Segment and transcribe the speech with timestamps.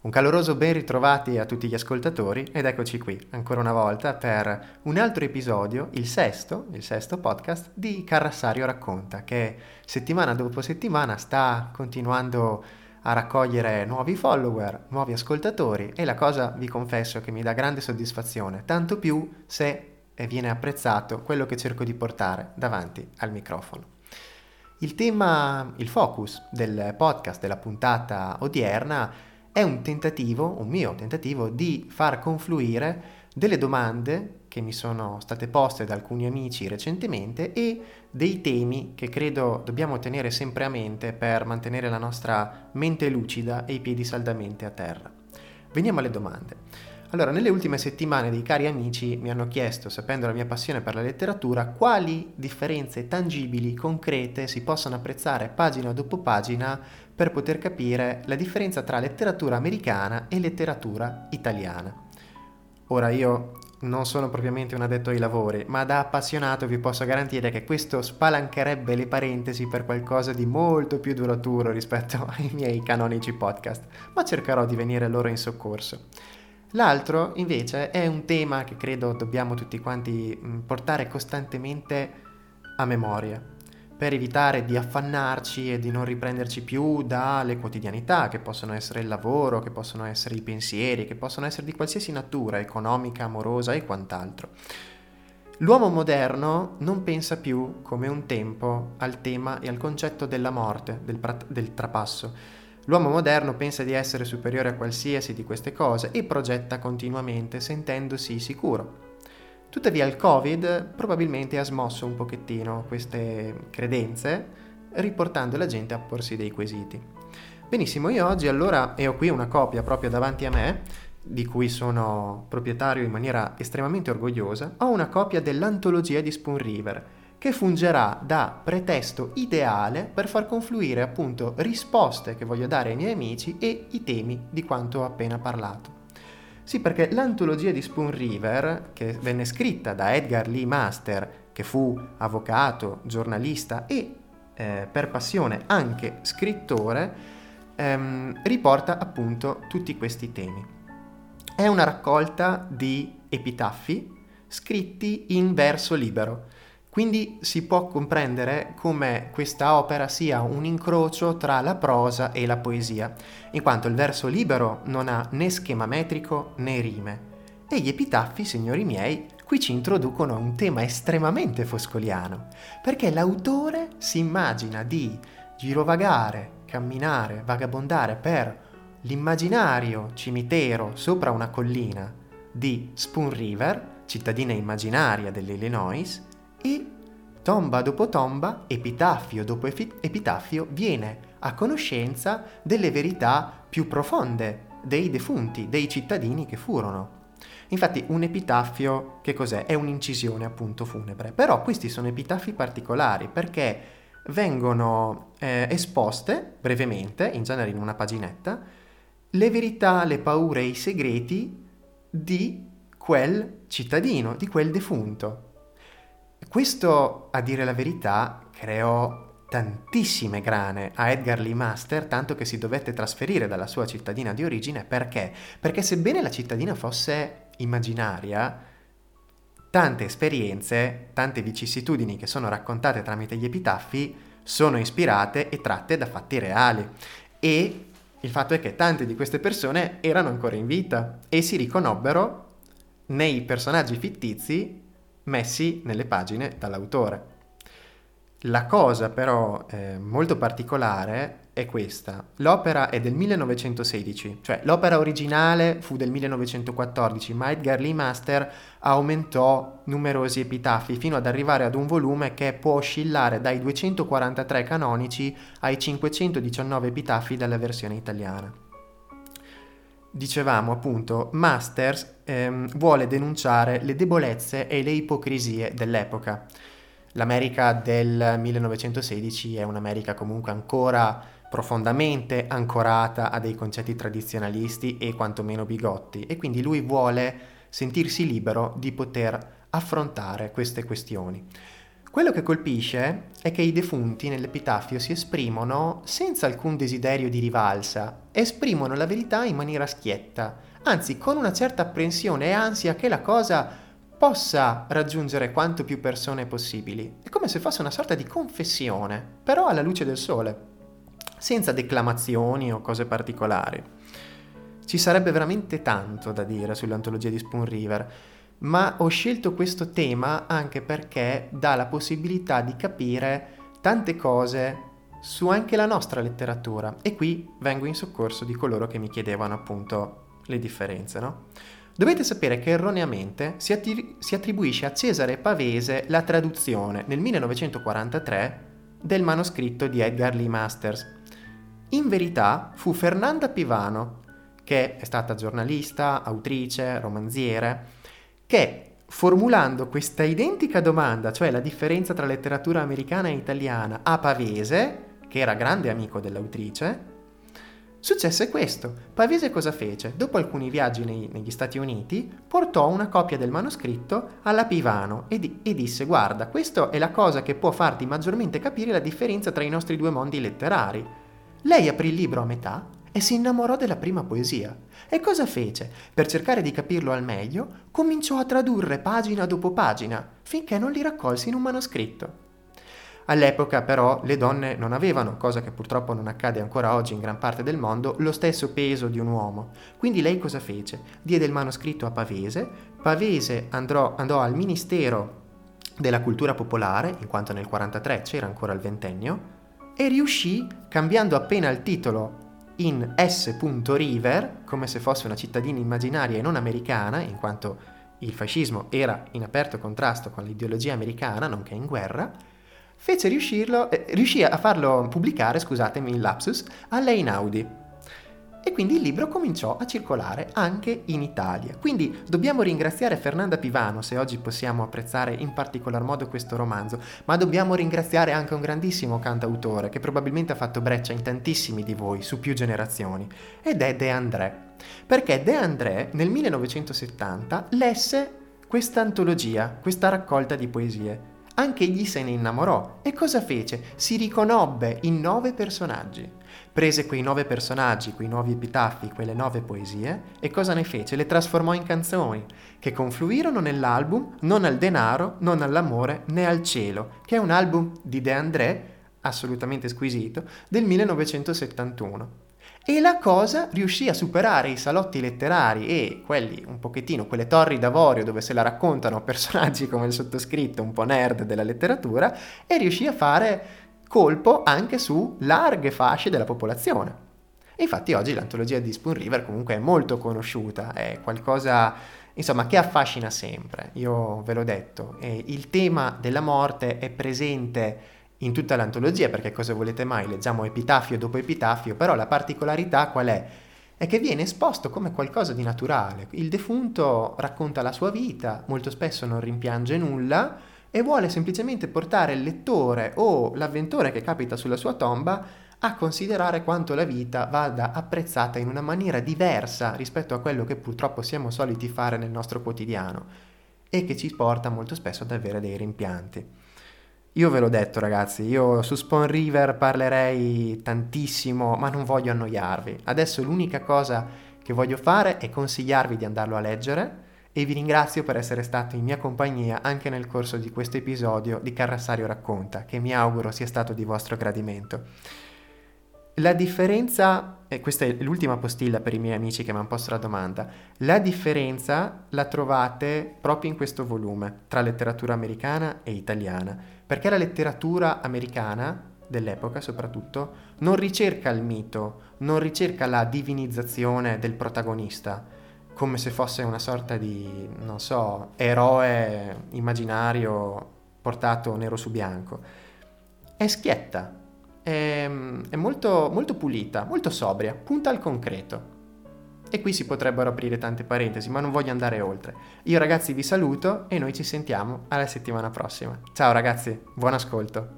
[0.00, 4.78] Un caloroso ben ritrovati a tutti gli ascoltatori ed eccoci qui ancora una volta per
[4.82, 11.16] un altro episodio, il sesto, il sesto podcast di Carrassario Racconta, che settimana dopo settimana
[11.16, 12.62] sta continuando
[13.02, 17.80] a raccogliere nuovi follower, nuovi ascoltatori e la cosa vi confesso che mi dà grande
[17.80, 19.94] soddisfazione, tanto più se
[20.28, 23.96] viene apprezzato quello che cerco di portare davanti al microfono.
[24.78, 29.26] Il tema, il focus del podcast della puntata odierna
[29.58, 35.48] è un tentativo, un mio tentativo, di far confluire delle domande che mi sono state
[35.48, 41.12] poste da alcuni amici recentemente e dei temi che credo dobbiamo tenere sempre a mente
[41.12, 45.10] per mantenere la nostra mente lucida e i piedi saldamente a terra.
[45.72, 46.56] Veniamo alle domande.
[47.10, 50.94] Allora, nelle ultime settimane dei cari amici mi hanno chiesto, sapendo la mia passione per
[50.94, 56.78] la letteratura, quali differenze tangibili, concrete si possono apprezzare pagina dopo pagina
[57.14, 61.94] per poter capire la differenza tra letteratura americana e letteratura italiana.
[62.88, 67.50] Ora io non sono propriamente un addetto ai lavori, ma da appassionato vi posso garantire
[67.50, 73.32] che questo spalancherebbe le parentesi per qualcosa di molto più duraturo rispetto ai miei canonici
[73.32, 73.84] podcast,
[74.14, 76.08] ma cercherò di venire loro in soccorso.
[76.72, 82.26] L'altro invece è un tema che credo dobbiamo tutti quanti mm, portare costantemente
[82.76, 83.42] a memoria,
[83.96, 89.08] per evitare di affannarci e di non riprenderci più dalle quotidianità, che possono essere il
[89.08, 93.86] lavoro, che possono essere i pensieri, che possono essere di qualsiasi natura, economica, amorosa e
[93.86, 94.50] quant'altro.
[95.58, 101.00] L'uomo moderno non pensa più come un tempo al tema e al concetto della morte,
[101.02, 102.32] del, pra- del trapasso
[102.88, 108.40] L'uomo moderno pensa di essere superiore a qualsiasi di queste cose e progetta continuamente sentendosi
[108.40, 109.16] sicuro.
[109.68, 114.46] Tuttavia il Covid probabilmente ha smosso un pochettino queste credenze,
[114.92, 116.98] riportando la gente a porsi dei quesiti.
[117.68, 120.80] Benissimo, io oggi allora, e ho qui una copia proprio davanti a me,
[121.22, 127.06] di cui sono proprietario in maniera estremamente orgogliosa, ho una copia dell'antologia di Spoon River,
[127.38, 133.12] che fungerà da pretesto ideale per far confluire appunto risposte che voglio dare ai miei
[133.12, 135.96] amici e i temi di quanto ho appena parlato.
[136.64, 141.98] Sì, perché l'antologia di Spoon River, che venne scritta da Edgar Lee Master, che fu
[142.18, 144.16] avvocato, giornalista e
[144.52, 147.14] eh, per passione anche scrittore,
[147.74, 150.62] ehm, riporta appunto tutti questi temi.
[151.56, 154.16] È una raccolta di epitaffi
[154.46, 156.46] scritti in verso libero
[156.98, 162.56] quindi si può comprendere come questa opera sia un incrocio tra la prosa e la
[162.56, 163.14] poesia,
[163.52, 167.20] in quanto il verso libero non ha né schema metrico né rime.
[167.68, 172.48] E gli epitaffi, signori miei, qui ci introducono a un tema estremamente foscoliano,
[172.82, 175.16] perché l'autore si immagina di
[175.56, 178.58] girovagare, camminare, vagabondare per
[179.02, 182.12] l'immaginario cimitero sopra una collina
[182.50, 186.26] di Spoon River, cittadina immaginaria dell'Illinois,
[186.60, 186.86] e
[187.42, 195.68] tomba dopo tomba, epitaffio dopo epitaffio, viene a conoscenza delle verità più profonde dei defunti,
[195.68, 197.16] dei cittadini che furono.
[197.68, 199.66] Infatti un epitaffio che cos'è?
[199.66, 203.80] È un'incisione appunto funebre, però questi sono epitaffi particolari perché
[204.28, 208.60] vengono eh, esposte brevemente, in genere in una paginetta,
[209.30, 211.66] le verità, le paure e i segreti
[212.10, 215.47] di quel cittadino, di quel defunto.
[216.46, 222.58] Questo, a dire la verità, creò tantissime grane a Edgar Lee Master, tanto che si
[222.58, 225.32] dovette trasferire dalla sua cittadina di origine perché?
[225.58, 228.64] Perché sebbene la cittadina fosse immaginaria,
[229.70, 236.06] tante esperienze, tante vicissitudini che sono raccontate tramite gli epitaffi sono ispirate e tratte da
[236.06, 236.86] fatti reali.
[237.38, 237.84] E
[238.20, 242.56] il fatto è che tante di queste persone erano ancora in vita e si riconobbero
[243.06, 244.87] nei personaggi fittizi
[245.28, 247.36] messi nelle pagine dall'autore.
[248.42, 252.24] La cosa però eh, molto particolare è questa.
[252.36, 258.48] L'opera è del 1916, cioè l'opera originale fu del 1914, ma Edgar Lee Master
[258.78, 265.36] aumentò numerosi epitafi fino ad arrivare ad un volume che può oscillare dai 243 canonici
[265.60, 268.66] ai 519 epitafi della versione italiana
[270.10, 276.46] dicevamo appunto, Masters ehm, vuole denunciare le debolezze e le ipocrisie dell'epoca.
[277.12, 285.64] L'America del 1916 è un'America comunque ancora profondamente ancorata a dei concetti tradizionalisti e quantomeno
[285.64, 291.46] bigotti e quindi lui vuole sentirsi libero di poter affrontare queste questioni.
[292.18, 298.22] Quello che colpisce è che i defunti nell'epitafio si esprimono senza alcun desiderio di rivalsa,
[298.32, 303.20] esprimono la verità in maniera schietta, anzi con una certa apprensione e ansia che la
[303.20, 303.70] cosa
[304.18, 307.18] possa raggiungere quanto più persone possibili.
[307.22, 310.56] È come se fosse una sorta di confessione, però alla luce del sole,
[311.38, 313.80] senza declamazioni o cose particolari.
[314.84, 318.12] Ci sarebbe veramente tanto da dire sull'antologia di Spoon River,
[318.60, 324.86] ma ho scelto questo tema anche perché dà la possibilità di capire tante cose
[325.20, 329.54] su anche la nostra letteratura e qui vengo in soccorso di coloro che mi chiedevano
[329.54, 331.46] appunto le differenze, no?
[331.94, 338.66] Dovete sapere che erroneamente si, atti- si attribuisce a Cesare Pavese la traduzione nel 1943
[339.02, 341.04] del manoscritto di Edgar Lee Masters.
[341.90, 344.20] In verità fu Fernanda Pivano,
[344.62, 347.86] che è stata giornalista, autrice, romanziere,
[348.48, 355.16] che formulando questa identica domanda, cioè la differenza tra letteratura americana e italiana, a Pavese,
[355.28, 357.04] che era grande amico dell'autrice,
[358.00, 358.90] successe questo.
[359.12, 360.14] Pavese cosa fece?
[360.16, 365.38] Dopo alcuni viaggi nei, negli Stati Uniti, portò una copia del manoscritto alla Pivano e,
[365.38, 369.52] di, e disse guarda, questa è la cosa che può farti maggiormente capire la differenza
[369.52, 371.06] tra i nostri due mondi letterari.
[371.64, 374.76] Lei aprì il libro a metà e si innamorò della prima poesia.
[375.08, 375.90] E cosa fece?
[376.12, 381.02] Per cercare di capirlo al meglio, cominciò a tradurre pagina dopo pagina, finché non li
[381.02, 382.46] raccolse in un manoscritto.
[383.30, 387.36] All'epoca però le donne non avevano, cosa che purtroppo non accade ancora oggi in gran
[387.36, 389.70] parte del mondo, lo stesso peso di un uomo.
[389.98, 391.00] Quindi lei cosa fece?
[391.20, 392.66] Diede il manoscritto a Pavese,
[393.02, 395.42] Pavese andrò, andò al Ministero
[395.98, 399.56] della Cultura Popolare, in quanto nel 1943 c'era ancora il ventennio,
[399.94, 402.46] e riuscì, cambiando appena il titolo
[402.78, 403.56] in S.
[403.58, 409.24] River, come se fosse una cittadina immaginaria e non americana, in quanto il fascismo era
[409.32, 412.30] in aperto contrasto con l'ideologia americana, nonché in guerra,
[412.96, 417.66] fece riuscirlo, eh, riuscì a farlo pubblicare, scusatemi il lapsus, all'Einaudi,
[418.68, 421.74] e quindi il libro cominciò a circolare anche in Italia.
[421.80, 427.36] Quindi dobbiamo ringraziare Fernanda Pivano se oggi possiamo apprezzare in particolar modo questo romanzo, ma
[427.36, 432.20] dobbiamo ringraziare anche un grandissimo cantautore che probabilmente ha fatto breccia in tantissimi di voi
[432.20, 433.26] su più generazioni,
[433.62, 434.54] ed è De André.
[435.06, 438.30] Perché De André nel 1970 lesse
[438.68, 441.36] questa antologia, questa raccolta di poesie.
[441.54, 443.82] Anche egli se ne innamorò e cosa fece?
[443.96, 446.37] Si riconobbe in nove personaggi
[446.72, 451.16] prese quei nove personaggi, quei nuovi epitafi, quelle nove poesie e cosa ne fece?
[451.16, 452.44] Le trasformò in canzoni
[452.78, 457.92] che confluirono nell'album Non al denaro, non all'amore né al cielo, che è un album
[458.02, 462.46] di De André, assolutamente squisito, del 1971.
[462.84, 467.78] E la cosa riuscì a superare i salotti letterari e quelli un pochettino, quelle torri
[467.78, 472.34] d'avorio dove se la raccontano personaggi come il sottoscritto, un po' nerd della letteratura,
[472.66, 477.26] e riuscì a fare colpo anche su larghe fasce della popolazione.
[477.76, 481.94] Infatti oggi l'antologia di Spoon River comunque è molto conosciuta, è qualcosa
[482.34, 487.98] insomma che affascina sempre, io ve l'ho detto, e il tema della morte è presente
[488.38, 490.26] in tutta l'antologia, perché cosa volete mai?
[490.28, 493.46] Leggiamo epitafio dopo epitafio, però la particolarità qual è?
[493.96, 496.28] È che viene esposto come qualcosa di naturale.
[496.30, 500.56] Il defunto racconta la sua vita, molto spesso non rimpiange nulla,
[500.90, 506.64] e vuole semplicemente portare il lettore o l'avventore che capita sulla sua tomba a considerare
[506.64, 511.50] quanto la vita vada apprezzata in una maniera diversa rispetto a quello che purtroppo siamo
[511.50, 513.26] soliti fare nel nostro quotidiano
[513.88, 516.46] e che ci porta molto spesso ad avere dei rimpianti.
[517.32, 522.98] Io ve l'ho detto ragazzi, io su Spawn River parlerei tantissimo, ma non voglio annoiarvi.
[523.04, 524.26] Adesso l'unica cosa
[524.60, 528.96] che voglio fare è consigliarvi di andarlo a leggere e vi ringrazio per essere stato
[528.96, 533.50] in mia compagnia anche nel corso di questo episodio di Carrassario Racconta, che mi auguro
[533.50, 535.04] sia stato di vostro gradimento.
[536.34, 540.10] La differenza, e questa è l'ultima postilla per i miei amici che mi hanno posto
[540.10, 546.78] la domanda, la differenza la trovate proprio in questo volume tra letteratura americana e italiana,
[547.04, 554.52] perché la letteratura americana dell'epoca soprattutto non ricerca il mito, non ricerca la divinizzazione del
[554.52, 555.44] protagonista,
[555.98, 560.90] come se fosse una sorta di, non so, eroe immaginario
[561.20, 562.60] portato nero su bianco.
[563.56, 564.32] È schietta,
[564.80, 565.28] è,
[565.68, 568.96] è molto, molto pulita, molto sobria, punta al concreto.
[569.70, 572.54] E qui si potrebbero aprire tante parentesi, ma non voglio andare oltre.
[572.84, 576.16] Io ragazzi vi saluto e noi ci sentiamo alla settimana prossima.
[576.32, 577.97] Ciao ragazzi, buon ascolto.